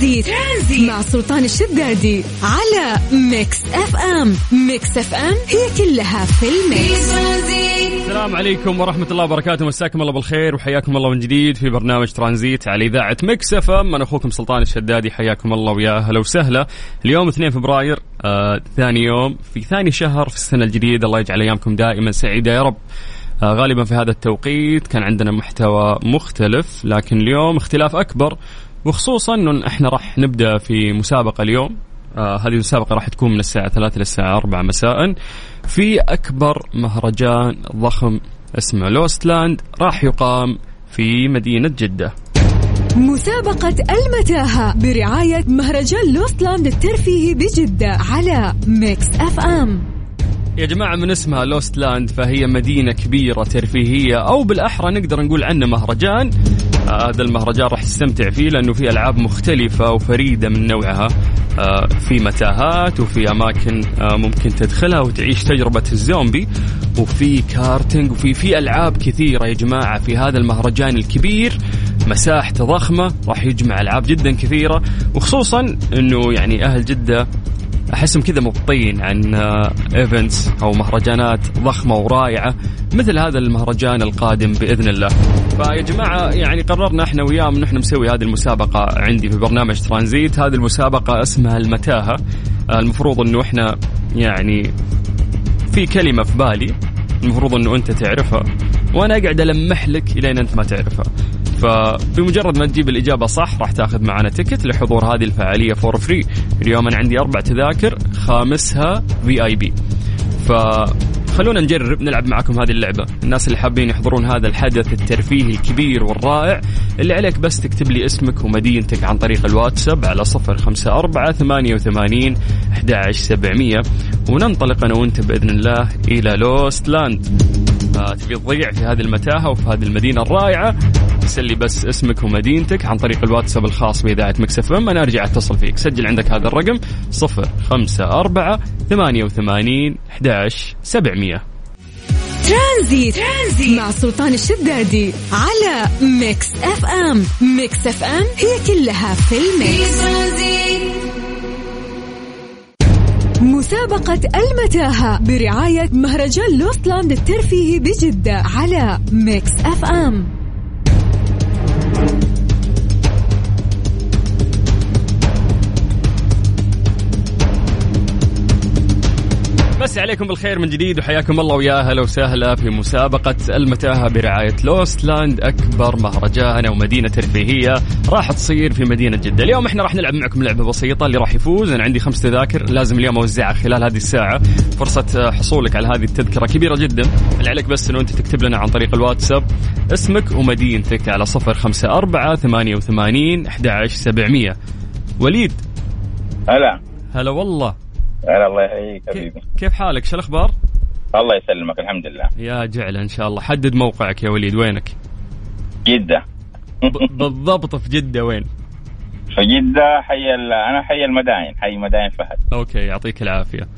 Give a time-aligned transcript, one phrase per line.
[0.00, 0.88] ترانزيت, ترانزيت.
[0.88, 4.34] مع سلطان الشدادي على Mix FM.
[4.68, 7.12] Mix FM هي كلها في ال mix.
[8.02, 9.66] السلام عليكم ورحمة الله وبركاته.
[9.66, 13.94] مساكم الله بالخير وحياكم الله من جديد في برنامج ترانزيت على إذاعة Mix FM.
[13.94, 15.10] أنا أخوكم سلطان الشدادي.
[15.10, 16.66] حياكم الله ويا هلا وسهلا.
[17.04, 21.06] اليوم 2 فبراير آه ثاني يوم في ثاني شهر في السنة الجديدة.
[21.06, 22.76] الله يجعل أيامكم دائما سعيدة يا رب.
[23.42, 28.36] آه غالبا في هذا التوقيت كان عندنا محتوى مختلف لكن اليوم اختلاف أكبر.
[28.84, 31.76] وخصوصا أنه إحنا راح نبدأ في مسابقة اليوم.
[32.16, 35.14] آه هذه المسابقة راح تكون من الساعة 3 للساعة 4 مساء.
[35.68, 38.20] في أكبر مهرجان ضخم
[38.58, 40.58] اسمه Lost Land راح يقام
[40.90, 42.12] في مدينة جدة.
[42.96, 49.99] مسابقة المتاهة برعاية مهرجان Lost Land الترفيهي بجدة على Mix FM
[50.60, 55.66] يا جماعة من اسمها Lost Land فهي مدينة كبيرة ترفيهية أو بالأحرى نقدر نقول عنه
[55.66, 56.30] مهرجان.
[56.88, 61.08] آه، هذا المهرجان راح تستمتع فيه لأنه فيه ألعاب مختلفة وفريدة من نوعها.
[61.58, 66.48] آه، في متاهات وفي أماكن آه، ممكن تدخلها وتعيش تجربة الزومبي.
[66.98, 71.58] وفي كارتينج وفي في ألعاب كثيرة يا جماعة في هذا المهرجان الكبير.
[72.06, 74.82] مساحته ضخمة راح يجمع ألعاب جدا كثيرة.
[75.14, 77.26] وخصوصا أنه يعني أهل جدة
[77.94, 79.34] أحسهم كذا مبطين عن
[79.94, 82.54] events آه، أو مهرجانات ضخمة ورائعة
[82.94, 85.08] مثل هذا المهرجان القادم بإذن الله.
[85.56, 90.54] فيا جماعة يعني قررنا إحنا وياهم نحن نسوي هذه المسابقة عندي في برنامج ترانزيت، هذه
[90.54, 92.16] المسابقة اسمها المتاهة.
[92.70, 93.76] آه، المفروض إنه إحنا
[94.16, 94.70] يعني
[95.72, 96.74] في كلمة في بالي
[97.22, 98.42] المفروض إنه أنت تعرفها
[98.94, 101.04] وأنا أقعد ألمح لك إلين أنت ما تعرفها.
[101.62, 106.20] فبمجرد ما تجيب الإجابة صح راح تاخذ معنا ticket لحضور هذه الفعالية for free
[106.62, 109.72] اليوم أنا عندي أربع تذاكر خامسها VIP
[110.46, 113.06] فخلونا نجرب نلعب معكم هذه اللعبة.
[113.22, 116.60] الناس اللي حابين يحضرون هذا الحدث الترفيهي الكبير والرائع
[116.98, 121.74] اللي عليك بس تكتب لي اسمك ومدينتك عن طريق الواتساب على صفر خمسة أربعة ثمانية
[121.74, 122.36] وثمانين
[122.72, 123.82] أحد سبعمية.
[124.30, 127.26] وننطلق أنا وأنت بإذن الله إلى Lost Land.
[128.20, 130.76] تبي تضيع في هذه المتاهة وفي هذه المدينة الرائعة؟
[131.30, 134.88] ارسل لي بس اسمك ومدينتك عن طريق الواتساب الخاص بإذاعة Mix FM.
[134.88, 135.78] أنا أرجع أتصل فيك.
[135.78, 136.78] سجل عندك هذا الرقم
[137.10, 138.60] صفر خمسة أربعة
[138.90, 141.42] ثمانية وثمانين أحداش سبعمية.
[142.48, 143.16] Tranzit.
[143.16, 145.88] Tranzit مع سلطان الشدادي على
[146.20, 147.24] Mix FM.
[147.56, 150.00] Mix FM هي كلها في ال Mix.
[153.42, 160.39] مسابقة المتاهة برعاية مهرجان Lost Land الترفيهي بجدة على Mix FM.
[169.90, 175.04] بس عليكم بالخير من جديد وحياكم الله ويا هلا وسهلا في مسابقة المتاهة برعاية لوست
[175.04, 177.74] لاند أكبر مهرجان أو مدينة ترفيهية
[178.08, 179.44] راح تصير في مدينة جدة.
[179.44, 181.72] اليوم إحنا راح نلعب معكم لعبة بسيطة اللي راح يفوز.
[181.72, 184.38] أنا عندي خمس تذاكر لازم اليوم أوزعها خلال هذه الساعة.
[184.78, 187.02] فرصة حصولك على هذه التذكرة كبيرة جدا.
[187.38, 189.44] اللي عليك بس أنه أنت تكتب لنا عن طريق الواتساب
[189.92, 194.56] اسمك ومدينتك على صفر خمسة أربعة ثمانية وثمانين أحد سبعمية.
[195.20, 195.52] وليد.
[196.48, 196.80] هلا.
[197.14, 197.89] هلا والله.
[198.28, 199.40] هلا الله يحييك حبيبي.
[199.58, 200.50] كيف حالك؟ شو الأخبار؟
[201.14, 202.28] الله يسلمك الحمد لله.
[202.38, 203.40] يا جعل إن شاء الله.
[203.40, 204.88] حدد موقعك يا وليد وينك؟
[205.86, 206.24] جدة.
[207.10, 208.44] بالضبط في جدة وين؟
[209.36, 210.34] في جدة حي
[210.70, 212.38] أنا حي المداين حي مداين فهد.
[212.52, 213.68] أوكي يعطيك العافية.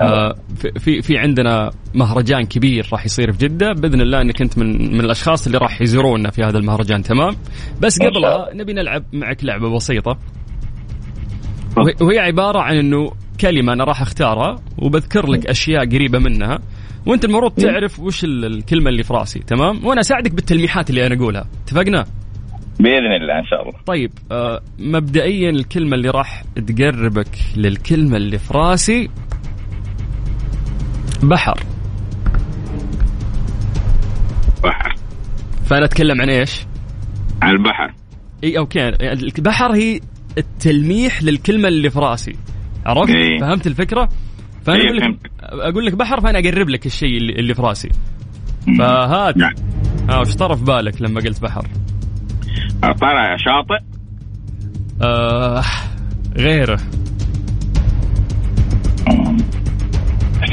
[0.00, 0.34] آه
[0.78, 3.72] في في عندنا مهرجان كبير راح يصير في جدة.
[3.72, 7.36] بإذن الله إنك أنت من من الأشخاص اللي راح يزورونا في هذا المهرجان تمام؟
[7.80, 10.18] بس قبلها نبي نلعب معك لعبة بسيطة.
[12.00, 16.58] وهي عبارة عن إنه كلمة أنا راح أختارها وبذكر لك أشياء قريبة منها.
[17.06, 21.44] وأنت المفروض تعرف وش الكلمة اللي في رأسي تمام؟ وأنا أساعدك بالتلميحات اللي أنا أقولها.
[21.64, 22.04] اتفقنا؟
[22.80, 23.72] بإذن الله إن شاء الله.
[23.86, 29.10] طيب آه مبدئيا الكلمة اللي راح تقربك للكلمة اللي في رأسي
[31.22, 31.60] بحر.
[34.64, 34.94] بحر.
[35.64, 36.66] فأنا أتكلم عن إيش؟
[37.42, 37.94] عن البحر.
[38.44, 38.88] إي أوكي.
[38.88, 40.00] البحر هي
[40.38, 42.36] التلميح للكلمة اللي في رأسي.
[42.86, 44.08] عرفت؟ إيه؟ فهمت الفكرة؟
[44.66, 47.88] فأنا إيه أقول لك أقول لك بحر فأنا أقرب لك الشيء اللي, اللي في رأسي.
[48.78, 49.36] فهات.
[49.36, 49.54] نعم.
[50.10, 51.66] آه وش طرف بالك لما قلت بحر؟
[52.82, 53.84] طالع شاطئ.
[55.02, 55.62] آه
[56.36, 56.78] غيره.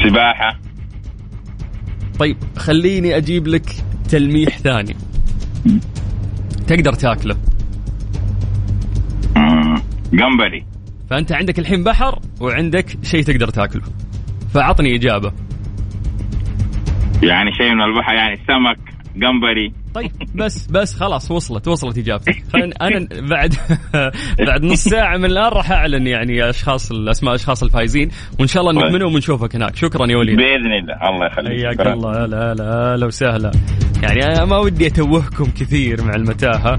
[0.08, 0.58] سباحة.
[2.18, 4.96] طيب خليني أجيب لك تلميح ثاني.
[6.66, 7.36] تقدر تاكله.
[10.12, 10.71] جمبري
[11.12, 13.82] فأنت عندك الحين بحر وعندك شيء تقدر تاكله.
[14.54, 15.32] فأعطني إجابة.
[17.22, 18.78] يعني شيء من البحر يعني سمك
[19.16, 19.72] جمبري.
[19.94, 22.44] طيب بس بس خلاص وصلت وصلت إجابتك.
[22.52, 23.54] خلينا أنا بعد
[24.48, 28.80] بعد نص ساعة من الآن راح أعلن يعني أشخاص الاسماء أشخاص الفايزين وإن شاء الله
[28.80, 28.88] طيب.
[28.90, 29.76] نكملهم ونشوفك هناك.
[29.76, 30.36] شكرا يا وليد.
[30.36, 31.08] بإذن الله.
[31.08, 31.66] الله يخليك.
[31.66, 31.80] حياك.
[31.80, 32.26] الله.
[32.26, 33.50] لا لا لا وسهلا.
[34.02, 36.78] يعني أنا ما ودي أتوهكم كثير مع المتاهة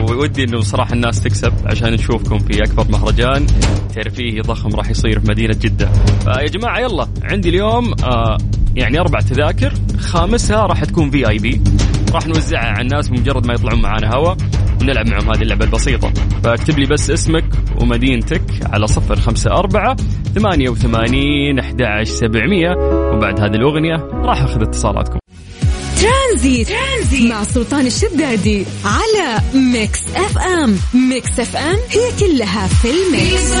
[0.00, 3.46] وودي إنه صراحة الناس تكسب عشان نشوفكم في اكبر مهرجان
[3.94, 5.86] ترفيهي ضخم راح يصير في مدينة جدة.
[6.24, 8.38] فيا جماعة يلا عندي اليوم آه
[8.76, 11.60] يعني أربع تذاكر خامسها راح تكون في اي بي
[12.14, 14.34] راح نوزعها على الناس بمجرد ما يطلعون معانا هوا
[14.80, 16.12] ونلعب معهم هذه اللعبة البسيطة.
[16.44, 17.44] فاكتب لي بس اسمك
[17.80, 18.42] ومدينتك
[18.72, 19.96] على صفر خمسة أربعة
[20.34, 22.70] ثمانية وثمانين أحد سبعمية
[23.12, 25.23] وبعد هذه الأغنية راح أخذ اتصالاتكم.
[26.34, 26.68] Tranzit.
[26.68, 27.32] Tranzit.
[27.32, 30.78] مع سلطان الشدادي على Mix FM.
[30.94, 33.54] Mix FM هي كلها في ال Mix.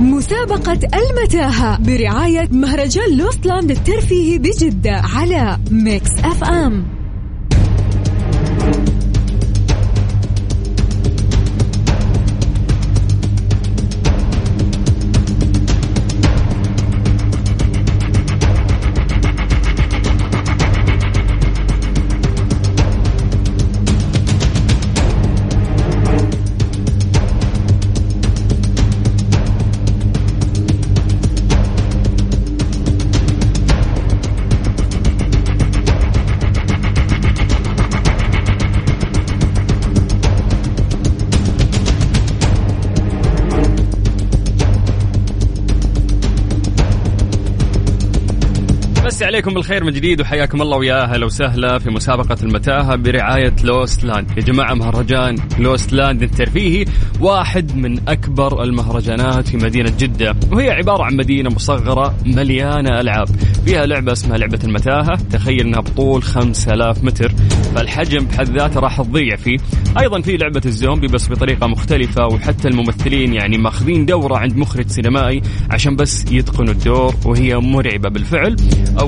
[0.00, 7.01] مسابقة المتاهة برعاية مهرجان Lost Land الترفيهي بجدة على Mix FM.
[49.22, 54.04] مسي عليكم بالخير من جديد وحياكم الله ويا أهلا وسهلا في مسابقة المتاهة برعاية Lost
[54.04, 56.84] Land، يا جماعة مهرجان Lost Land الترفيهي
[57.20, 63.28] واحد من أكبر المهرجانات في مدينة جدة، وهي عبارة عن مدينة مصغرة مليانة ألعاب،
[63.64, 67.32] فيها لعبة اسمها لعبة المتاهة، تخيل إنها بطول 5000 متر،
[67.74, 69.56] فالحجم بحد ذاته راح تضيع فيه،
[70.00, 75.42] أيضا في لعبة الزومبي بس بطريقة مختلفة وحتى الممثلين يعني ماخذين دورة عند مخرج سينمائي
[75.70, 78.56] عشان بس يتقنوا الدور وهي مرعبة بالفعل.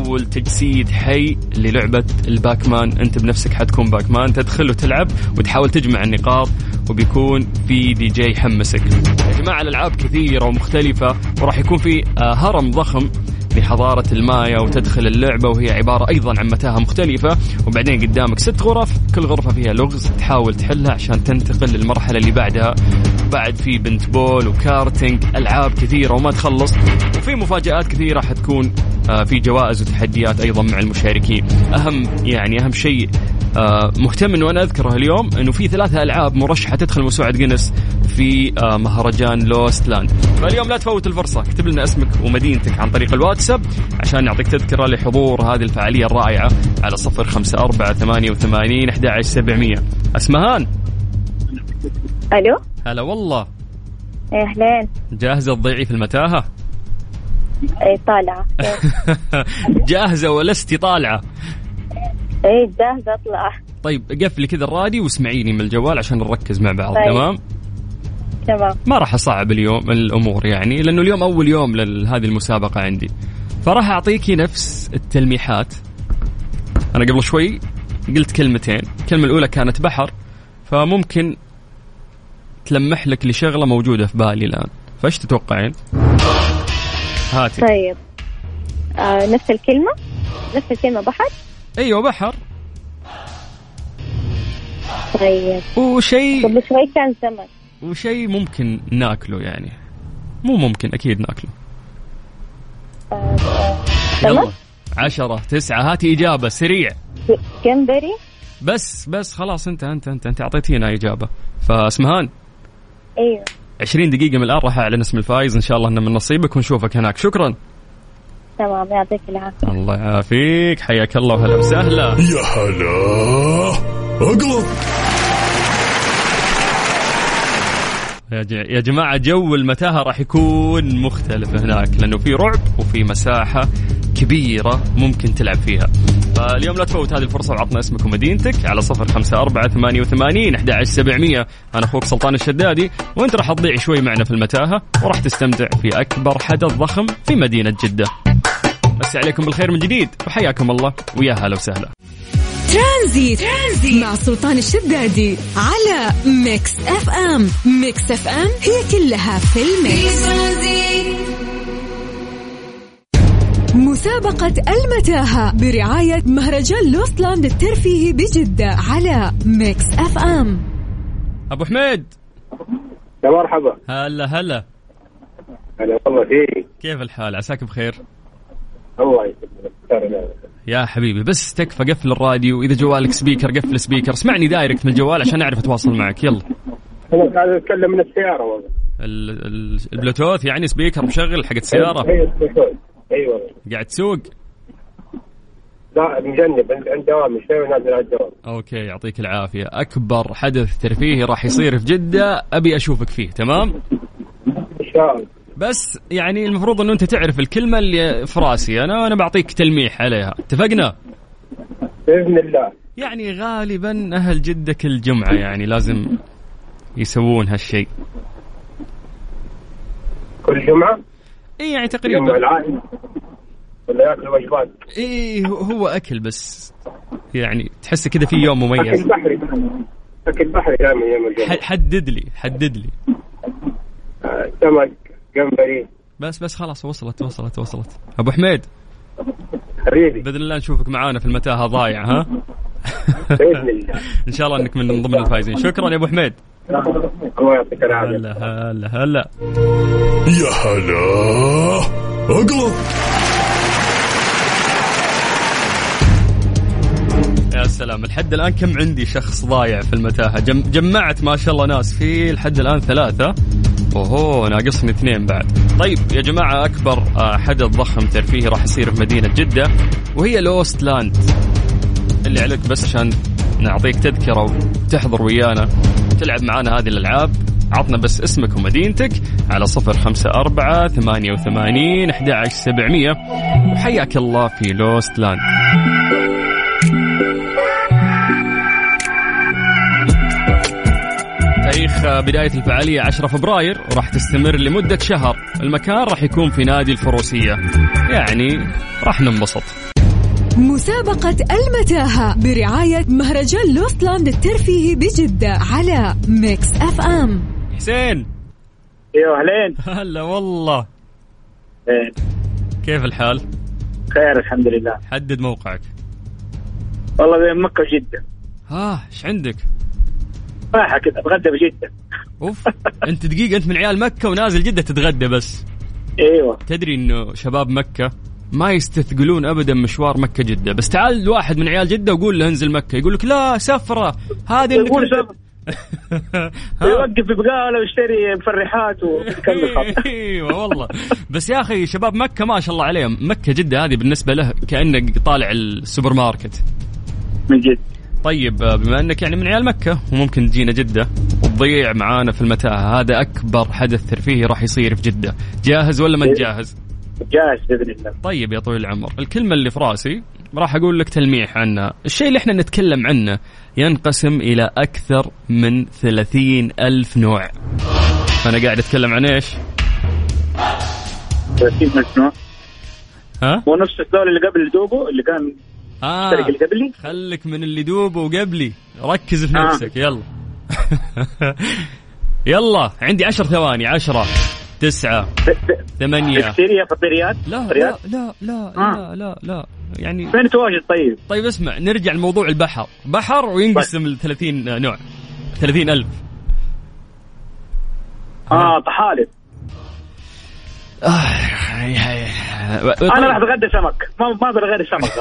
[0.07, 2.99] أول تجسيد حي للعبة الباكمان.
[2.99, 4.33] أنت بنفسك حتكون باكمان.
[4.33, 5.09] تدخل وتلعب
[5.39, 6.49] وتحاول تجمع النقاط
[6.91, 8.83] وبيكون في دي جي يحمسك
[9.27, 13.11] يا جماعة الألعاب كثيرة ومختلفة وراح يكون في آه، هرم ضخم
[13.57, 17.39] لحضارة المايا وتدخل اللعبة وهي عبارة أيضا عن متاهة مختلفة.
[17.67, 22.75] وبعدين قدامك ست غرف كل غرفة فيها لغز تحاول تحلها عشان تنتقل للمرحلة اللي بعدها.
[23.33, 26.73] بعد في paintball و karting ألعاب كثيرة وما تخلص.
[27.17, 28.73] وفي مفاجآت كثيرة حتكون
[29.27, 31.45] في جوائز وتحديات أيضا مع المشاركين.
[31.75, 33.09] أهم يعني أهم شيء
[33.57, 37.73] آه، مهتم انه أنا أذكره اليوم إنه في ثلاثة ألعاب مرشحة تدخل موسوعه Guinness
[38.09, 40.11] في آه، مهرجان Lost Land.
[40.11, 41.41] فاليوم لا تفوت الفرصة.
[41.41, 43.61] اكتب لنا اسمك ومدينتك عن طريق الواتساب
[44.01, 46.49] عشان نعطيك تذكرة لحضور هذه الفعالية الرائعة
[46.83, 49.83] على صفر خمسة أربعة ثمانية وثمانين أحد عشر سبعمية
[50.17, 50.67] اسمهان
[52.33, 52.57] ألو؟
[52.87, 53.47] هلا والله.
[54.33, 54.89] إيه، أهلين.
[55.13, 56.45] جاهزة تضيعي في المتاهة؟
[57.63, 58.47] اي طالعة.
[59.89, 61.21] جاهزة ولست طالعة؟
[62.45, 63.59] اي جاهزة أطلع.
[63.83, 67.05] طيب قفلي كذا الراديو واسمعيني من الجوال عشان نركز مع بعض طيب.
[67.05, 67.37] تمام؟
[68.47, 68.77] تمام.
[68.87, 73.11] ما راح أصعب اليوم الأمور يعني لأنه اليوم أول يوم لهذه المسابقة عندي.
[73.65, 75.75] فراح أعطيكي نفس التلميحات.
[76.95, 77.61] أنا قبل شوي
[78.17, 78.81] قلت كلمتين.
[79.01, 80.11] الكلمة الأولى كانت بحر
[80.65, 81.37] فممكن
[82.65, 84.69] تلمح لك لشغلة موجودة في بالي الآن.
[85.03, 85.73] فايش تتوقعين؟
[87.35, 87.61] هاتي.
[87.61, 87.97] طيب.
[88.99, 89.93] آه نفس الكلمة.
[90.57, 91.29] نفس الكلمة بحر.
[91.79, 92.35] أيوه بحر.
[95.21, 95.61] طيب.
[95.77, 97.49] وشيء قبل شوي كان سمك
[97.83, 99.73] وشيء ممكن ناكله يعني.
[100.45, 101.51] مو ممكن أكيد ناكله.
[103.13, 103.37] آه،
[104.23, 104.51] يلا.
[104.97, 105.93] عشرة تسعة.
[105.93, 106.91] هاتي إجابة سريع.
[107.65, 108.15] جمبري
[108.63, 111.29] بس بس خلاص انت انت انت انت أعطيتينا إجابة.
[111.69, 112.29] فاسمهان.
[113.19, 113.45] أيوه.
[113.81, 116.97] 20 دقيقة من الآن راح أعلن اسم الفايز إن شاء الله إنه من نصيبك ونشوفك
[116.97, 117.17] هناك.
[117.17, 117.55] شكرا.
[118.59, 119.69] تمام يعطيك العافية.
[119.69, 120.81] الله يعافيك.
[120.81, 121.35] حياك الله.
[121.35, 122.03] وهلا وسهلا.
[122.03, 123.73] يا هلا.
[124.21, 124.65] اقلط
[128.33, 133.69] يا ج- يا جماعة جو المتاهة راح يكون مختلف هناك لأنه في رعب وفي مساحة.
[134.15, 135.87] كبيرة ممكن تلعب فيها.
[136.37, 140.83] فاليوم لا تفوت هذه الفرصة وعطنا اسمك ومدينتك على صفر خمسة أربعة ثمانية وثمانين أحد
[140.83, 141.47] سبعمية.
[141.75, 146.39] أنا أخوك سلطان الشدادي وأنت راح تضيع شوي معنا في المتاهة وراح تستمتع في أكبر
[146.39, 148.07] حدث ضخم في مدينة جدة.
[149.01, 151.91] مسي عليكم بالخير من جديد وحياكم الله ويا هلا وسهلا.
[152.73, 153.41] Tranzit.
[153.41, 157.49] Tranzit مع سلطان الشدادي على Mix FM.
[157.81, 161.34] Mix FM هي كلها في ال Mix.
[163.91, 170.59] مسابقة المتاهة برعاية مهرجان Lost Land الترفيهي بجدة على Mix FM.
[171.53, 172.05] أبو حميد.
[173.25, 173.77] يا مرحبا.
[173.89, 174.65] هلا هلا.
[175.81, 177.95] هلا والله فيك؟ كيف الحال؟ عساك بخير؟
[179.01, 180.35] الله يسلمك.
[180.67, 182.63] يا حبيبي بس تكفى قفل الراديو.
[182.63, 184.13] إذا جوالك speaker قفل speaker.
[184.13, 186.25] اسمعني direct من الجوال عشان أعرف أتواصل معك.
[186.25, 186.41] يلا.
[187.13, 188.69] أنا قاعد اتكلم من السيارة والله.
[189.01, 192.05] ال- ال- البلوتوث يعني speaker مشغل حق السيارة.
[193.13, 193.51] أيوه.
[193.73, 194.19] قاعد تسوق؟
[195.97, 198.31] لا مجنب عند دوامي شوي ونازل على الدوام.
[198.47, 199.65] okay يعطيك العافية.
[199.73, 203.83] أكبر حدث ترفيهي راح يصير في جدة أبي أشوفك فيه تمام؟
[204.81, 205.27] إن شاء الله.
[205.57, 210.35] بس يعني المفروض إنه أنت تعرف الكلمة اللي في راسي أنا وأنا بعطيك تلميح عليها.
[210.39, 210.97] اتفقنا؟
[212.07, 212.73] بإذن الله.
[212.97, 216.07] يعني غالبا أهل جدة كل جمعة يعني لازم
[216.97, 217.89] يسوون هالشيء.
[220.43, 220.99] كل جمعة؟
[221.61, 222.83] اي يعني يوم تقريبا العائلة.
[223.89, 224.69] ولا يأكل وجبات.
[224.99, 226.73] اي هو- أكل بس
[227.35, 229.01] يعني تحس كذا في يوم مميز.
[229.01, 229.39] أكل بحري.
[230.29, 232.89] أكل بحري دائما يوم الجمعه حدد لي حدد لي.
[234.25, 234.93] آه، سمك
[235.37, 235.87] جمبري.
[236.21, 237.99] بس بس خلاص وصلت وصلت وصلت.
[238.19, 238.67] أبو حميد.
[239.87, 240.21] حبيبي.
[240.21, 242.27] بإذن الله نشوفك معانا في المتاهة ضايع ها؟
[243.31, 243.95] بإذن الله.
[244.29, 245.57] إن شاء الله إنك من ضمن الفايزين.
[245.57, 246.33] شكرا يا أبو حميد.
[247.39, 248.17] الله يعطيك العافية.
[248.17, 249.31] هلا هلا هلا.
[250.27, 251.81] يا هلا.
[252.29, 252.75] اقلط
[257.55, 258.05] يا سلام.
[258.05, 261.93] لحد الآن كم عندي شخص ضايع في المتاهة؟ جم جمعت ما شاء الله ناس.
[261.93, 263.35] في لحد الآن ثلاثة.
[263.97, 265.59] أوهو ناقصني اثنين بعد.
[265.79, 269.71] طيب يا جماعة أكبر آه، حدث ضخم ترفيهي راح يصير في مدينة جدة
[270.17, 271.17] وهي Lost Land
[272.27, 273.11] اللي عليك بس عشان
[273.61, 275.69] نعطيك تذكرة وتحضر ويانا.
[276.21, 277.54] تلعب معانا هذه الألعاب.
[277.73, 279.11] عطنا بس اسمك ومدينتك
[279.51, 283.11] على صفر خمسة أربعة ثمانية وثمانين أحد عشر سبعمية.
[283.73, 285.39] وحياك الله في Lost Land.
[291.65, 295.37] تاريخ بداية الفعالية 10 فبراير وراح تستمر لمدة شهر.
[295.61, 297.57] المكان راح يكون في نادي الفروسية.
[298.11, 298.49] يعني
[299.03, 299.63] راح ننبسط.
[300.59, 307.54] مسابقة المتاهة برعاية مهرجان Lost Land الترفيهي بجدة على Mix FM.
[307.85, 308.27] حسين.
[309.15, 309.77] أيوه أهلين.
[309.99, 310.87] هلا والله.
[311.89, 312.13] إيه،
[312.87, 313.41] كيف الحال؟
[314.15, 314.95] خير الحمد لله.
[315.13, 315.81] حدد موقعك.
[317.19, 318.25] والله بين مكة وجدة.
[318.69, 319.57] ها إيش عندك؟
[320.75, 321.91] رايح كذا أتغدى بجدة.
[322.43, 322.65] أوف
[323.09, 325.65] أنت دقيقة أنت من عيال مكة ونازل جدة تتغدى بس.
[326.21, 326.59] أيوه.
[326.67, 328.11] تدري إنه شباب مكة
[328.53, 330.73] ما يستثقلون ابدا مشوار مكة جدة.
[330.73, 332.97] بس تعال واحد من عيال جدة وقول له انزل مكة.
[332.97, 334.17] يقول لك لا سفرة.
[334.47, 335.35] هذه يقول أنت- سفر.
[335.35, 335.44] ها.
[336.83, 338.97] يوقف ببقاله ويشتري مفرحات
[340.07, 340.89] أيوه والله.
[341.31, 343.19] بس يا أخي شباب مكة ما شاء الله عليهم.
[343.21, 346.63] مكة جدة هذه بالنسبة له كأنك طالع السوبر ماركت.
[347.51, 347.79] من جد.
[348.25, 351.09] طيب بما إنك يعني من عيال مكة وممكن تجينا جدة
[351.45, 355.35] وتضيع معانا في المتاهة هذا أكبر حدث ترفيهي راح يصير في جدة.
[355.65, 356.77] جاهز ولا ما انت جاهز؟
[357.33, 358.15] جاهز بإذن الله.
[358.23, 359.13] طيب يا طويل العمر.
[359.19, 360.23] الكلمة اللي في رأسي
[360.57, 363.39] راح أقول لك تلميح عنها الشيء اللي إحنا نتكلم عنه
[363.77, 367.51] ينقسم إلى أكثر من ثلاثين ألف نوع.
[368.47, 369.47] أنا قاعد أتكلم عن إيش؟
[371.59, 372.33] 30 مجنون
[373.43, 375.55] ها؟ مو نفس الدول اللي قبل دوبو اللي كان
[376.03, 376.93] آه اللي قبلي.
[377.03, 378.73] خلك من اللي دوب وقبلي.
[379.03, 379.63] ركز في آه.
[379.63, 380.23] نفسك يلا.
[382.47, 384.25] يلا عندي عشر ثواني عشرة
[384.81, 385.29] تسعة
[386.01, 386.39] ثمانية.
[386.39, 387.69] بكتيريا لا فطيريات لا
[388.09, 389.15] لا لا آه.
[389.15, 389.67] لا لا لا.
[389.99, 392.87] يعني فين تواجد؟ طيب؟ طيب اسمع نرجع لموضوع البحر.
[393.05, 394.97] بحر وينقسم ل 30 نوع.
[395.61, 396.07] 30 ألف.
[398.53, 399.29] آه طحالب.
[403.03, 404.09] أنا راح اتغدى سمك.
[404.21, 405.13] ما ما غير سمك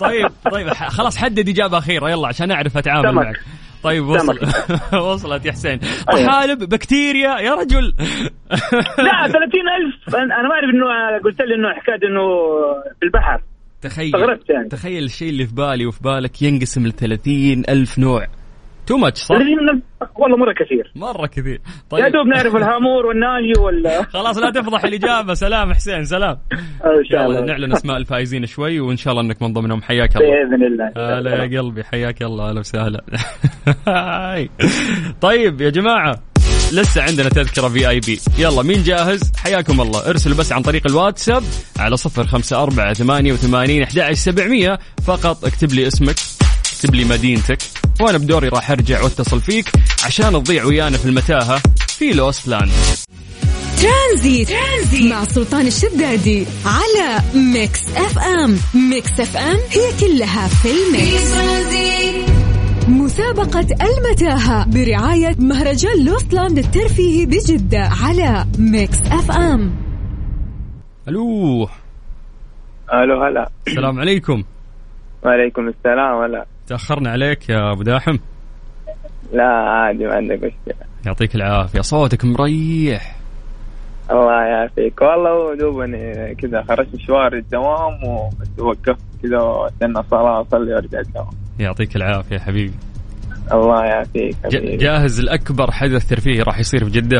[0.00, 0.30] طيب.
[0.52, 2.10] طيب ح- خلاص حدد إجابة أخيرة.
[2.10, 3.14] يلا عشان أعرف أتعامل سمك.
[3.24, 3.40] معك.
[3.82, 4.38] طيب وصل
[5.12, 5.80] وصلت يا حسين.
[6.12, 7.82] طحالب بكتيريا يا رجل.
[9.06, 12.26] لا 30000 أنا أنا ما أعرف إنه قلت لي إنه حكاية إنه
[13.00, 13.42] في البحر.
[13.82, 14.12] تخيل
[14.50, 14.68] يعني.
[14.68, 18.26] تخيل الشيء اللي في بالي وفي بالك ينقسم ل 30 ألف نوع.
[18.86, 19.82] تو ماتش صح؟ 30000
[20.16, 20.92] والله مرة كثير.
[20.96, 21.52] مرة كثير.
[21.52, 21.60] يا
[21.90, 22.12] طيب.
[22.12, 25.34] دوب نعرف الهامور والناجي ولا خلاص لا تفضح الإجابة.
[25.34, 26.38] سلام حسين سلام.
[26.84, 27.40] إن شاء الله.
[27.40, 29.82] نعلن أسماء الفائزين شوي وإن شاء الله إنك من ضمنهم.
[29.82, 30.28] حياك الله.
[30.28, 31.84] بإذن الله هلا يا قلبي.
[31.84, 32.48] حياك الله.
[32.48, 33.04] أهلا وسهلا.
[35.20, 36.20] طيب يا جماعة
[36.72, 38.18] لسه عندنا تذكرة في آي بي.
[38.38, 40.08] يلا مين جاهز؟ حياكم الله.
[40.08, 41.42] ارسلوا بس عن طريق الواتساب
[41.78, 44.78] على صفر خمسة أربعة ثمانية وثمانين أحد سبعمية.
[45.06, 46.39] فقط اكتب لي اسمك.
[46.80, 47.58] اكتب لي مدينتك
[48.00, 49.66] وأنا بدوري راح أرجع وأتصل فيك
[50.06, 52.72] عشان تضيع ويانا في المتاهة في Lost Land
[53.80, 58.56] Tranzit, Tranzit مع سلطان الشدادي على Mix FM.
[58.90, 61.32] Mix FM هي كلها في ال Mix.
[62.88, 69.74] مسابقة المتاهة برعاية مهرجان Lost Land الترفيهي بجدة على Mix FM.
[71.08, 71.68] ألو.
[72.92, 73.50] ألو هلا.
[73.68, 74.44] السلام عليكم.
[75.24, 76.46] وعليكم السلام هلا.
[76.70, 78.18] تأخرنا عليك يا أبو داحم؟
[79.32, 80.86] لا عادي ما عندك مشكلة.
[81.06, 81.80] يعطيك العافية.
[81.80, 83.16] صوتك مريح.
[84.10, 85.02] الله يعافيك.
[85.02, 91.30] والله دوبني كذا خرجت مشوار الدوام وبس وقفت كذا واستنى الصلاه أصلي وأرجع الدوام.
[91.58, 92.74] يعطيك العافية حبيبي.
[93.52, 94.76] الله يعافيك حبيبي.
[94.76, 97.18] جاهز لاكبر حدث ترفيهي راح يصير في جدة؟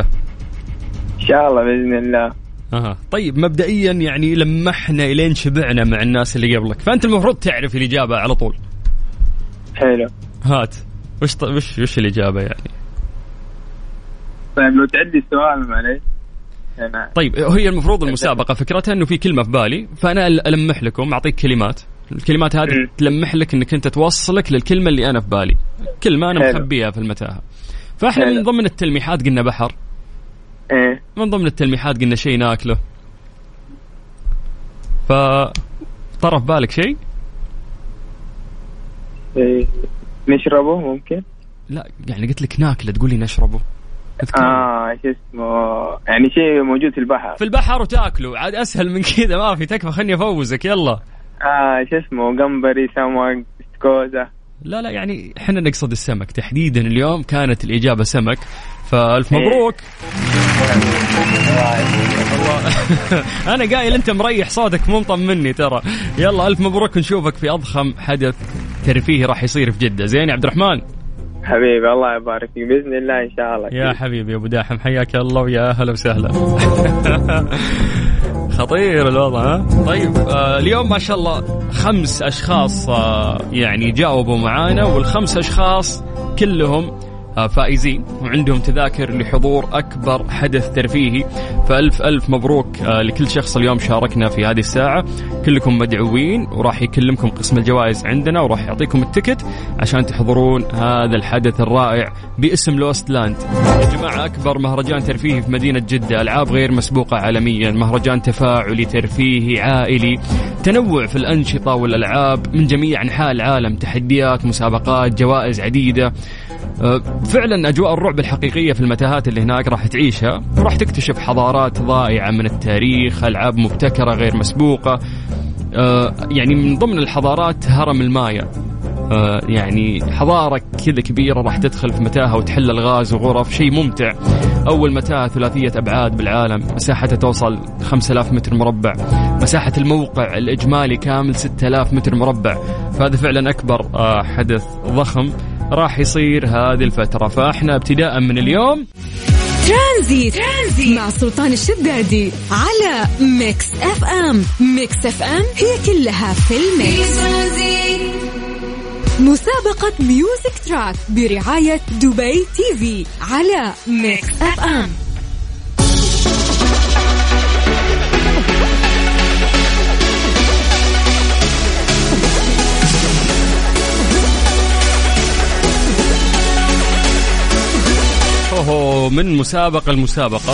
[1.19, 2.31] إن شاء الله بإذن الله.
[2.73, 2.97] أها.
[3.11, 6.79] طيب مبدئيا يعني لمحنا إلين شبعنا مع الناس اللي قبلك.
[6.79, 8.55] فأنت المفروض تعرف الإجابة على طول.
[9.75, 10.07] حلو.
[10.43, 10.75] هات.
[11.21, 11.43] وش ط...
[11.43, 12.71] وش وش الإجابة يعني؟
[14.55, 16.01] طيب لو تعدي السؤال معليش.
[17.15, 18.53] طيب هي المفروض المسابقة.
[18.53, 21.81] فكرتها إنه في كلمة في بالي فأنا ألمح لكم أعطيك كلمات.
[22.11, 22.89] الكلمات هذه مم.
[22.97, 25.57] تلمح لك إنك أنت توصلك للكلمة اللي أنا في بالي.
[26.03, 26.59] كلمة أنا حلو.
[26.59, 27.41] مخبيها في المتاهة.
[27.97, 28.35] فإحنا حلو.
[28.35, 29.75] من ضمن التلميحات قلنا بحر.
[30.71, 31.01] إيه.
[31.17, 32.77] من ضمن التلميحات قلنا شيء ناكله.
[35.09, 35.13] ف
[36.21, 36.97] طرف بالك شيء.
[40.27, 41.21] نشربه ممكن؟
[41.69, 43.59] لا يعني قلت لك ناكله تقول لي نشربه.
[44.23, 44.43] أذكر.
[44.43, 45.45] آه شو اسمه
[46.07, 47.35] يعني شيء موجود في البحر.
[47.35, 48.37] في البحر وتاكله.
[48.37, 50.99] عاد أسهل من كذا ما في تكفى خلني أفوزك يلا.
[51.41, 54.29] آه شو اسمه جمبري سمك استكوزا
[54.63, 56.31] لا لا يعني إحنا نقصد السمك.
[56.31, 58.37] تحديدا اليوم كانت الإجابة سمك.
[58.91, 59.39] فألف إيه.
[59.39, 59.75] مبروك.
[62.31, 63.23] والله.
[63.55, 65.81] أنا قايل أنت مريح صوتك مو مطمني ترى.
[66.17, 68.35] يلا ألف مبروك نشوفك في أضخم حدث
[68.85, 70.05] ترفيهي راح يصير في جدة.
[70.05, 70.81] زين يا عبد الرحمن.
[71.43, 72.67] حبيبي الله يبارك فيك.
[72.67, 73.69] بإذن الله إن شاء الله.
[73.71, 76.31] يا حبيبي يا أبو داحم حياك الله ويا أهلا وسهلا.
[78.57, 84.85] خطير الوضع ها؟ طيب آه اليوم ما شاء الله خمس أشخاص آه يعني جاوبوا معانا
[84.85, 86.03] والخمس أشخاص
[86.39, 86.99] كلهم
[87.35, 88.03] فائزين.
[88.21, 91.25] وعندهم تذاكر لحضور أكبر حدث ترفيهي.
[91.67, 95.05] فألف ألف مبروك آه لكل شخص اليوم شاركنا في هذه الساعة.
[95.45, 99.45] كلكم مدعوين وراح يكلمكم قسم الجوائز عندنا وراح يعطيكم التكت
[99.79, 103.35] عشان تحضرون هذا الحدث الرائع باسم لوست لاند.
[103.81, 106.21] يا جماعة أكبر مهرجان ترفيهي في مدينة جدة.
[106.21, 107.71] ألعاب غير مسبوقة عالميا.
[107.71, 110.19] مهرجان تفاعلي ترفيهي عائلي.
[110.63, 113.75] تنوع في الأنشطة والألعاب من جميع أنحاء العالم.
[113.75, 116.07] تحديات مسابقات جوائز عديدة.
[116.07, 116.11] أه،
[117.25, 120.41] فعلا أجواء الرعب الحقيقية في المتاهات اللي هناك راح تعيشها.
[120.57, 124.99] وراح تكتشف حضارات ضائعه من التاريخ ألعاب مبتكرة غير مسبوقة.
[125.75, 128.47] أه، يعني من ضمن الحضارات هرم المايا.
[129.11, 133.53] آه، يعني حضارة كذا كبيرة راح تدخل في متاهة وتحل الغاز وغرف.
[133.53, 134.11] شيء ممتع.
[134.67, 136.63] أول متاهة ثلاثية أبعاد بالعالم.
[136.75, 138.93] مساحتها توصل 5000 متر مربع.
[139.41, 142.57] مساحة الموقع الإجمالي كامل 6000 متر مربع.
[142.91, 143.85] فهذا فعلا أكبر
[144.23, 145.29] حدث ضخم.
[145.71, 147.27] راح يصير هذه الفترة.
[147.27, 148.87] فإحنا ابتداء من اليوم.
[149.67, 150.97] ترانزيت, ترانزيت.
[150.97, 154.45] مع سلطان الشدادي على Mix FM.
[154.59, 157.17] Mix FM هي كلها في ال mix.
[159.19, 164.89] مسابقة Music Track برعاية دبي TV على Mix FM.
[178.61, 180.53] اوهو من مسابقة المسابقة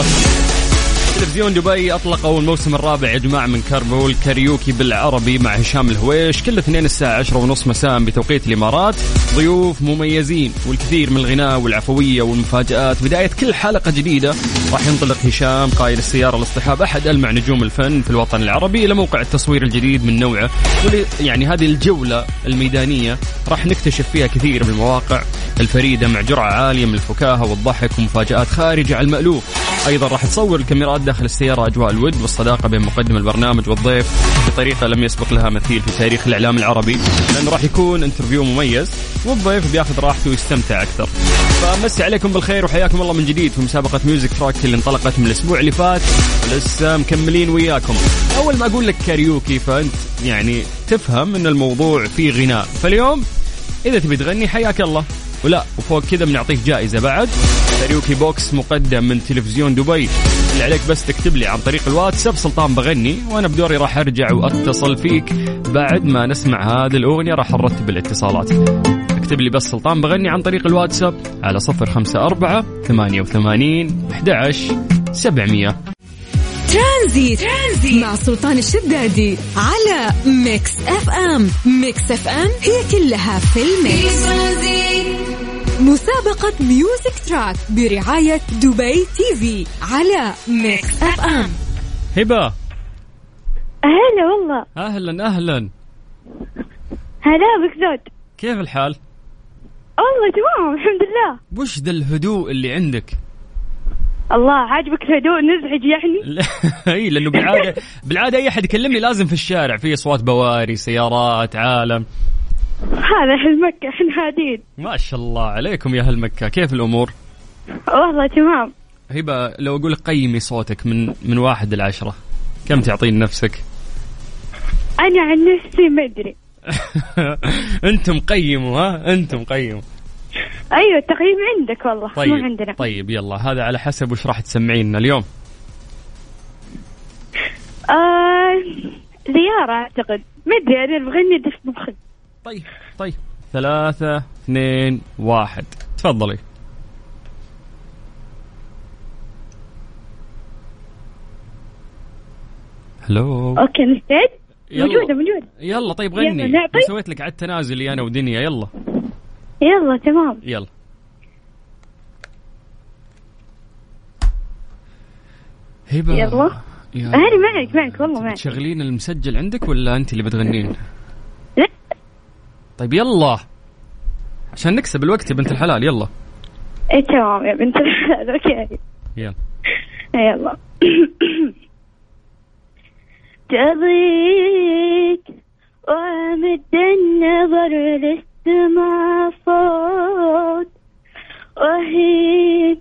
[1.18, 6.44] تلفزيون دبي أطلقوا الموسم الرابع يا جماعة من كربول كاريوكي بالعربي مع هشام الهويش.
[6.44, 8.96] كل اثنين الساعة 10 ونص مساء بتوقيت الإمارات.
[9.36, 13.04] ضيوف مميزين والكثير من الغناء والعفوية والمفاجآت.
[13.04, 14.36] بداية كل حلقة جديدة
[14.72, 19.22] راح ينطلق هشام قائد السيارة الاصطحاب أحد ألمع نجوم الفن في الوطن العربي إلى موقع
[19.22, 20.50] التصوير الجديد من نوعه.
[20.86, 25.22] واللي يعني هذه الجولة الميدانية راح نكتشف فيها كثير من المواقع.
[25.60, 29.44] الفريدة مع جرعة عالية من الفكاهة والضحك ومفاجآت خارجه عن المألوف.
[29.88, 34.08] أيضا راح تصور الكاميرات داخل السيارة أجواء الود والصداقة بين مقدم البرنامج والضيف
[34.48, 36.98] بطريقة لم يسبق لها مثيل في تاريخ الإعلام العربي
[37.36, 38.90] لأنه راح يكون interview مميز
[39.26, 41.06] والضيف بياخذ راحته ويستمتع أكثر.
[41.62, 45.60] فمسي عليكم بالخير وحياكم الله من جديد في مسابقة Music Track اللي انطلقت من الأسبوع
[45.60, 46.02] اللي فات
[46.52, 47.96] لسه مكملين وياكم.
[48.38, 49.94] أول ما أقول لك كاريوكي فأنت
[50.26, 52.68] يعني تفهم إن الموضوع فيه غناء.
[52.84, 53.24] فاليوم
[53.86, 55.04] إذا تبي تغني حياك الله.
[55.48, 57.30] ولا وفوق كذا بنعطيك جائزة بعد.
[57.82, 60.10] Karaoke Box مقدم من تلفزيون دبي.
[60.54, 64.98] اللي عليك بس تكتب لي عن طريق الواتساب سلطان بغني وأنا بدوري راح أرجع وأتصل
[64.98, 65.34] فيك
[65.74, 67.34] بعد ما نسمع هذه الأغنية.
[67.34, 68.52] راح نرتب الاتصالات.
[69.12, 74.30] اكتب لي بس سلطان بغني عن طريق الواتساب على صفر خمسة أربعة ثمانية وثمانين أحد
[75.12, 75.78] سبعمية.
[76.68, 78.04] ترانزيت, ترانزيت.
[78.04, 81.48] مع سلطان الشدادي على Mix FM.
[81.82, 84.28] Mix FM هي كلها في ال mix.
[85.82, 91.50] مسابقة Music Track برعاية دبي TV على Mix FM.
[92.18, 92.54] هبة.
[93.84, 94.66] هلا والله.
[94.78, 95.70] أهلا أهلا.
[97.22, 98.96] هلا بك زود كيف الحال؟
[99.98, 101.62] والله تمام الحمد لله.
[101.62, 103.14] وش ذا الهدوء اللي عندك؟
[104.32, 106.42] الله عاجبك الهدوء نزعج يعني؟
[106.98, 112.06] إي لأنه بالعاده بالعادة أي أحد يكلمني لازم في الشارع في أصوات بواري سيارات عالم.
[112.92, 114.62] هذا أهل مكة إحنا هادين.
[114.78, 117.12] ما شاء الله عليكم يا أهل مكة كيف الأمور؟
[117.88, 118.74] والله تمام.
[119.12, 122.16] هبة لو أقول لك قيمي صوتك من من واحد لعشرة
[122.68, 123.52] كم تعطين نفسك؟
[125.00, 126.36] أنا عن نفسي ما أدري.
[127.92, 129.82] أنتم قيموا ها؟ أنتم قيموا.
[130.74, 132.74] أيوة التقييم عندك والله طيب مو عندنا.
[132.74, 135.24] طيب يلا هذا على حسب وش راح تسمعينا اليوم.
[137.90, 138.54] آه
[139.28, 140.22] زيارة أعتقد.
[140.46, 141.96] ما أدري أنا بغني دف مخي.
[142.44, 142.64] طيب
[142.98, 143.14] طيب.
[143.54, 145.66] ثلاثة اثنين واحد.
[145.98, 146.38] تفضلي.
[153.10, 153.58] هلو.
[153.58, 154.30] أوكي مستعد؟
[154.72, 154.86] يلا.
[154.86, 155.48] موجودة موجودة.
[155.60, 156.82] يلا طيب يلا غني نعطي.
[156.82, 158.68] سويت لك عد تنازلي أنا ودنيا يلا.
[159.62, 160.40] يلا تمام.
[160.44, 160.68] يلا.
[165.92, 166.52] هبة يلا.
[166.96, 168.34] أنا معك معك والله معك.
[168.34, 170.74] تشغلين المسجل عندك ولا أنت اللي بتغنين؟
[171.58, 171.68] لا.
[172.78, 173.38] طيب يلا.
[174.54, 176.08] عشان نكسب الوقت يا بنت الحلال يلا.
[176.94, 178.78] إيه تمام يا بنت الحلال okay.
[179.18, 179.34] يلا.
[180.16, 180.58] يلا.
[183.50, 185.24] تضيق
[185.88, 187.68] وأمد النظر
[187.98, 188.27] للسماء
[189.46, 190.68] صوت
[191.58, 192.80] وهيب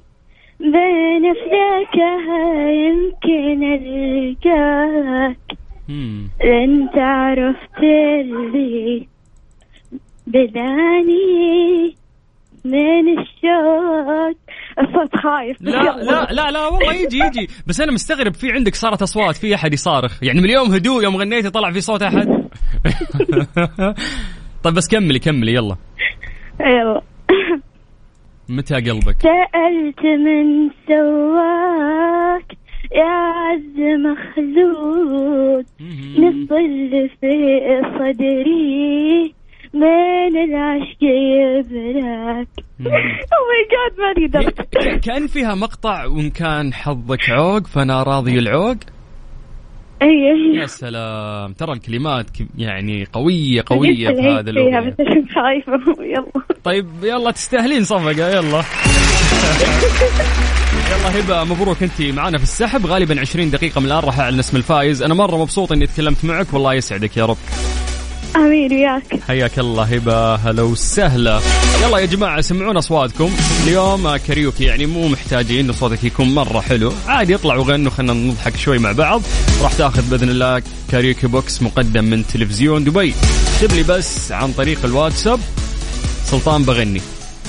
[0.60, 5.36] بين فلاكها يمكن ألقاك.
[6.44, 9.06] لن عرفت اللي
[10.26, 11.94] بداني
[12.64, 14.36] من الشوق.
[14.80, 15.56] الصوت خايف.
[15.60, 17.48] لا لا لا لا والله يجي يجي.
[17.66, 21.16] بس أنا مستغرب في عندك صارت أصوات في أحد يصارخ؟ يعني من اليوم هدوء يوم
[21.16, 22.28] غنيتي طلع في صوت أحد؟
[24.66, 25.76] طيب بس كملي كملي يلا.
[26.60, 27.02] يلا.
[28.48, 32.58] متى قلبك؟ سألت من سواك
[32.94, 35.64] يا عز مخلوق.
[36.18, 37.32] نص اللي في
[37.98, 39.34] صدري
[39.74, 42.48] من العشق يبلاك.
[43.32, 48.38] أو ماي جاد ما أقدر ك- كأن فيها مقطع وإن كان حظك عوق فأنا راضي
[48.38, 48.76] العوق.
[50.02, 50.56] أي.
[50.60, 51.52] يا سلام.
[51.52, 52.26] ترى الكلمات
[52.58, 56.02] يعني قوية قوية في هذا الأغنية بس عشان خايفة.
[56.02, 56.42] يلا.
[56.64, 58.62] طيب يلا تستاهلين صفقة يلا.
[60.90, 62.86] يلا هبة مبروك انت معنا في السحب.
[62.86, 65.02] غالبا 20 دقيقة من الآن راح أعلن اسم الفائز.
[65.02, 67.36] أنا مرة مبسوط إني تكلمت معك والله يسعدك يا رب.
[68.36, 69.20] آمين وياك.
[69.28, 71.40] حياك الله هبة هلا وسهلا.
[71.82, 73.30] يلا يا جماعة سمعونا أصواتكم.
[73.64, 76.92] اليوم كاريوكي يعني مو محتاجين صوتك يكون مرة حلو.
[77.06, 79.22] عادي اطلع وغنوا خلينا نضحك شوي مع بعض.
[79.62, 83.14] راح تاخذ بإذن الله Karaoke Box مقدم من تلفزيون دبي.
[83.54, 85.40] اكتب لي بس عن طريق الواتساب
[86.24, 87.00] سلطان بغني.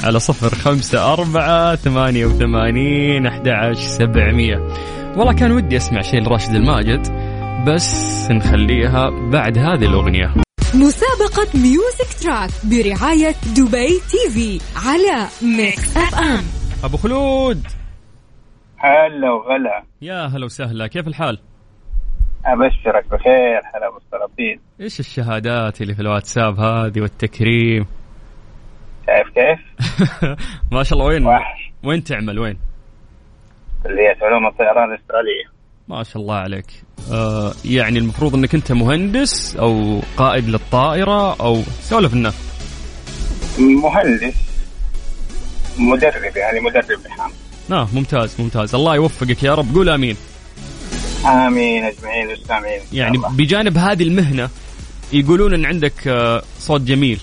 [0.03, 4.67] على صفر خمسة أربعة ثمانية وثمانين أحد سبعمية.
[5.17, 7.07] والله كان ودي أسمع شيء لراشد الماجد
[7.67, 10.46] بس نخليها بعد هذه الأغنية.
[10.75, 15.27] مسابقة Music Track برعاية دبي TV على
[15.57, 16.43] Mix FM
[16.83, 17.67] أبو خلود.
[18.77, 19.83] هلا وغلا.
[20.01, 20.87] يا هلا وسهلا.
[20.87, 21.39] كيف الحال؟
[22.45, 27.85] أبشرك بخير هلا بالسلاطين إيش الشهادات اللي في الواتساب هذه والتكريم؟
[29.05, 29.59] شايف كيف؟
[30.73, 31.71] ما شاء الله وين؟ وحش.
[31.83, 32.57] وين تعمل؟ وين؟
[33.83, 35.56] كلية علوم الطيران الاسترالية
[35.89, 36.65] ما شاء الله عليك.
[37.11, 42.33] آه يعني المفروض إنك أنت مهندس أو قائد للطائرة أو سولف لنا.
[43.59, 44.33] مهندس.
[45.77, 47.31] مدرب يعني مدرب لحام
[47.71, 48.75] آه ممتاز ممتاز.
[48.75, 49.75] الله يوفقك يا رب.
[49.75, 50.15] قول آمين.
[51.25, 53.29] آمين أجمعين والسامعين يعني الله.
[53.29, 54.49] بجانب هذه المهنة
[55.13, 57.19] يقولون إن عندك آه صوت جميل.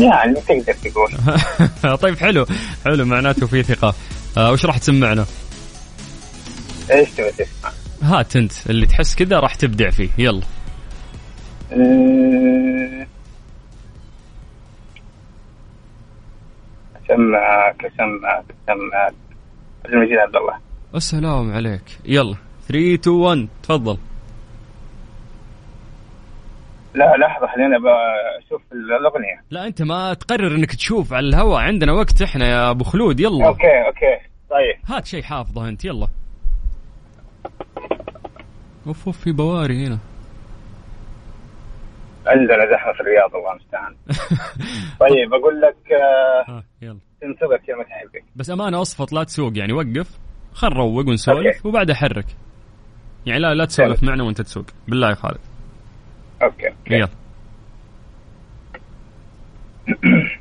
[0.00, 1.10] يعني تقدر تقول.
[2.02, 2.46] طيب حلو.
[2.84, 3.94] حلو معناته في ثقة.
[4.36, 5.26] آه وش راح تسمعنا؟
[6.90, 7.70] إيش تبغى تسمع؟
[8.02, 10.08] هات انت اللي تحس كذا راح تبدع فيه.
[10.18, 10.42] يلا.
[11.72, 13.06] أه،
[17.04, 19.14] أسمعك أسمعك أسمعك.
[19.84, 20.58] عبد المجيد عبد الله.
[20.94, 21.82] السلام عليك.
[22.04, 22.34] يلا.
[22.68, 23.98] 3 2 1 تفضل.
[26.94, 29.42] لا لحظة خلينا بشوف الأغنية.
[29.50, 31.60] لا أنت ما تقرر إنك تشوف على الهواء.
[31.60, 33.20] عندنا وقت إحنا يا أبو خلود.
[33.20, 33.46] يلا.
[33.46, 34.24] okay okay.
[34.50, 34.96] طيب.
[34.96, 35.84] هات شيء حافظه أنت.
[35.84, 36.08] يلا.
[38.86, 39.98] اوف اوف في بواري هنا.
[42.26, 43.94] عندنا زحمة في الرياض الله المستعان.
[45.00, 45.92] طيب أقول لك
[46.48, 46.98] آه، يلا.
[47.20, 50.18] تنتظر كلمه حبك بس امانه أصفط لا تسوق يعني وقف
[50.52, 51.68] خل نروق ونسولف okay.
[51.68, 52.26] وبعدها حرك
[53.26, 54.64] يعني لا لا تسولف معنا وأنت تسوق.
[54.88, 55.40] بالله يا خالد.
[56.42, 57.08] أوكي يلا.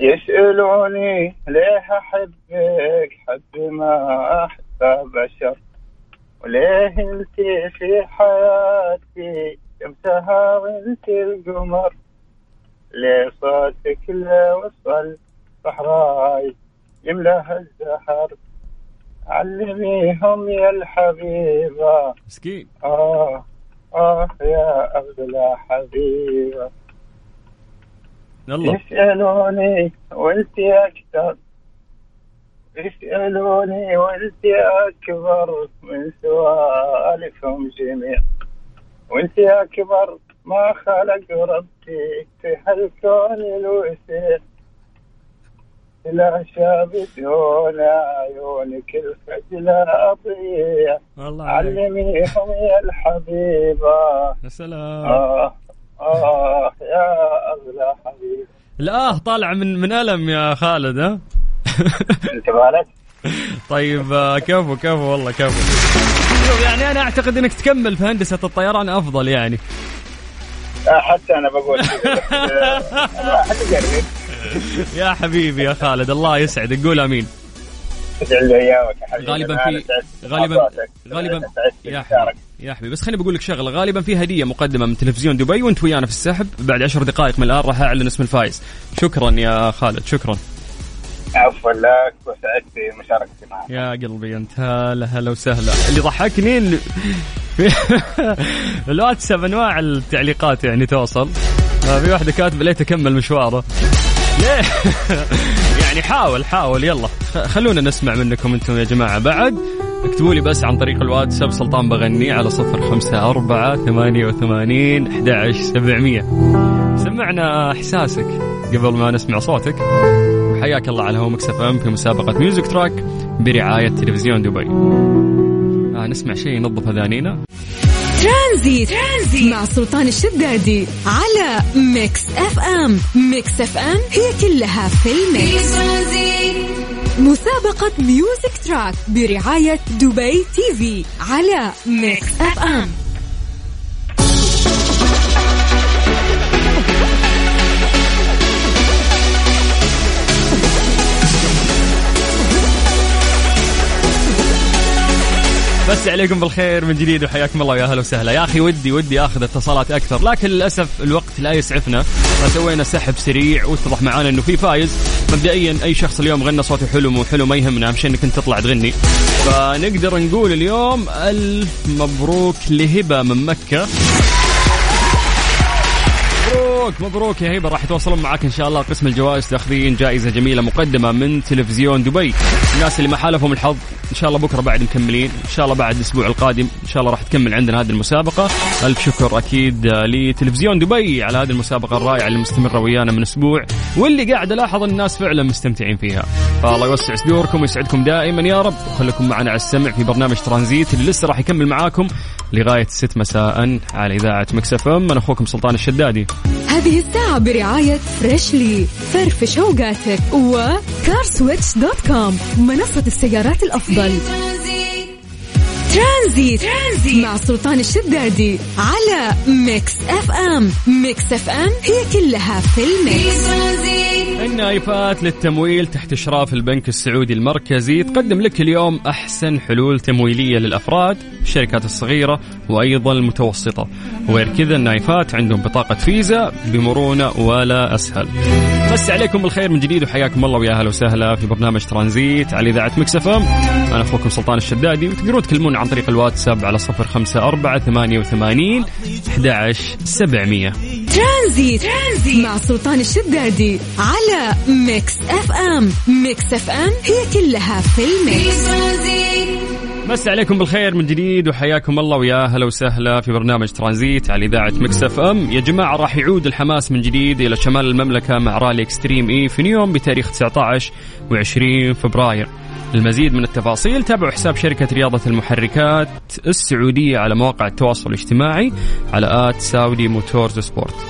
[0.00, 5.56] يسألوني ليه أحبك حب ما أحبه بشر
[6.40, 7.36] وليه انت
[7.78, 11.94] في حياتي شمسها وانت القمر.
[12.94, 15.16] ليه صوتك لا وصل
[15.64, 16.54] صحراي
[17.04, 18.28] يملاها الزهر.
[19.26, 22.14] علميهم يا الحبيبة.
[22.26, 22.68] مسكين.
[22.84, 23.44] آه
[23.94, 26.70] آه يا أغلى حبيبة.
[28.48, 28.72] يلا.
[28.72, 31.36] يسألوني وانت أكثر.
[32.76, 34.44] يسألوني وانت
[34.88, 38.18] أكبر من سؤالكم جميع
[39.10, 44.38] وانت أكبر ما خلق ربي؟ في هالكون الوسيع؟
[46.12, 50.98] لا شابتون عيونك الخجل أضيع.
[51.18, 53.98] علميهم يا الحبيبة
[54.44, 55.04] يا سلام.
[55.04, 55.54] آه
[56.00, 57.12] آه يا
[57.52, 58.46] أغلى حبيب.
[58.80, 61.18] الآه طالع من من ألم يا خالد ها؟
[62.34, 62.86] انت بالك؟
[63.70, 65.60] طيب آه، كفو كفو والله كفو.
[66.62, 69.58] يعني أنا أعتقد إنك تكمل في هندسة الطيران أفضل يعني.
[70.88, 71.80] آه حتى أنا بقول
[72.32, 73.44] آه،
[74.96, 76.84] يا حبيبي يا خالد الله يسعدك.
[76.86, 77.26] قول آمين.
[79.28, 79.82] غالبا في
[80.26, 80.68] غالبا.
[81.08, 81.40] غالبا
[81.84, 82.02] يا.
[82.02, 83.70] حبيبي يا حبيبي بس خليني بقول لك شغلة.
[83.70, 86.46] غالبا في هدية مقدمة من تلفزيون دبي وأنت ويانا في السحب.
[86.58, 88.62] بعد عشر دقائق من الآن راح أعلن اسم الفايز
[89.00, 90.36] شكرا يا خالد شكرا.
[91.34, 92.64] عفوا لك وسعدت
[92.96, 93.70] بمشاركتي معك.
[93.70, 95.72] يا قلبي أنت هلا هلا وسهلا.
[95.88, 96.78] اللي ضحكني اللي
[98.88, 101.28] الواتساب انواع التعليقات يعني توصل.
[101.88, 103.64] آه، في واحدة كاتبة ليه تكمل مشواره.
[104.40, 104.62] ليه
[105.84, 107.08] يعني حاول حاول يلا.
[107.46, 109.18] خلونا نسمع منكم أنتم يا جماعة.
[109.18, 109.54] بعد
[110.04, 115.50] اكتبوا لي بس عن طريق الواتساب سلطان بغني على صفر خمسة أربعة ثمانية وثمانين أحد
[115.50, 116.20] سبعمية.
[116.96, 118.26] سمعنا إحساسك
[118.72, 119.76] قبل ما نسمع صوتك.
[120.60, 122.92] وحياك الله على هوا Mix FM في مسابقة Music Track
[123.40, 124.66] برعاية تلفزيون دبي.
[125.98, 127.38] آه نسمع شيء ينظف أذانينا.
[128.22, 132.98] ترانزيت, ترانزيت مع سلطان الشدادي على Mix FM.
[133.14, 135.74] Mix FM هي كلها في ال mix.
[137.18, 142.88] مسابقة Music Track برعاية دبي TV على Mix FM.
[155.90, 158.32] بس عليكم بالخير من جديد وحياكم الله ويا أهلا وسهلا.
[158.32, 162.02] يا أخي ودي ودي أخذ اتصالات أكثر لكن للأسف الوقت لا يسعفنا.
[162.02, 164.90] فسوينا سحب سريع واتضح معانا إنه في فايز.
[165.32, 168.36] مبدئيا أي شخص اليوم غنى صوته حلو مو حلو ما يهمنا اهم شيء إنك أنت
[168.36, 168.92] تطلع تغني.
[169.44, 173.88] فنقدر نقول اليوم ألف مبروك لهبة من مكة.
[176.90, 179.48] مبروك مبروك يا هبه راح يتواصلون معك إن شاء الله قسم الجوائز.
[179.48, 182.34] تاخذين جائزة جميلة مقدمة من تلفزيون دبي.
[182.74, 183.76] الناس اللي ما حالفهم الحظ
[184.10, 185.30] إن شاء الله بكرة بعد مكملين.
[185.44, 188.48] إن شاء الله بعد الأسبوع القادم إن شاء الله راح تكمل عندنا هذه المسابقة.
[188.84, 193.64] ألف شكر أكيد لتلفزيون دبي على هذه المسابقة الرائعة اللي مستمرة ويانا من أسبوع.
[193.96, 196.22] واللي قاعد ألاحظ الناس فعلا مستمتعين فيها.
[196.62, 198.42] فالله يوسع صدوركم ويسعدكم دائما.
[198.42, 200.94] يا رب وخليكم معنا على السمع في برنامج ترانزيت.
[200.94, 202.08] اللي لسه راح يكمل معاكم
[202.52, 205.10] لغاية 6 مساء على إذاعة Mix FM.
[205.10, 206.26] أنا أخوكم سلطان الشدادي.
[206.68, 214.10] هذه الساعة برعاية Freshly فرفش أوقاتك و CarSwitch dot com منصة السيارات الأفضل.
[215.94, 220.70] ترانزيت, ترانزيت مع سلطان الشدادي على Mix FM.
[221.02, 223.50] Mix FM هي كلها في ال mix.
[224.44, 231.84] النايفات للتمويل تحت إشراف البنك السعودي المركزي تقدم لك اليوم أحسن حلول تمويلية للأفراد الشركات
[231.84, 233.88] الصغيرة وأيضا المتوسطة.
[234.28, 238.28] وغير كذا النايفات عندهم بطاقة فيزا بمرونة ولا أسهل.
[238.92, 242.92] مساء عليكم بالخير من جديد وحياكم الله ويا أهلا وسهلا في برنامج ترانزيت على إذاعة
[242.96, 243.36] Mix FM
[243.94, 248.84] أنا أخوكم سلطان الشدادي وتقدرون تكلمون عن طريق الواتساب على صفر خمسة أربعة ثمانية وثمانين
[249.46, 249.72] أحد
[250.04, 250.72] سبعمية.
[251.14, 251.82] ترانزيت.
[252.44, 254.54] مع سلطان الشدادي على
[254.86, 255.90] Mix FM.
[256.22, 258.68] Mix FM هي كلها في ال mix.
[260.08, 264.72] مساء عليكم بالخير من جديد وحياكم الله ويا هلا وسهلا في برنامج ترانزيت على إذاعة
[264.80, 269.30] Mix FM، يا جماعة راح يعود الحماس من جديد إلى شمال المملكة مع رالي Extreme
[269.30, 270.92] E في نيوم بتاريخ 19
[271.30, 272.48] و20 فبراير.
[272.94, 276.08] للمزيد من التفاصيل تابعوا حساب شركة رياضة المحركات
[276.46, 278.72] السعودية على مواقع التواصل الاجتماعي
[279.12, 281.06] على at Saudi Motorsport.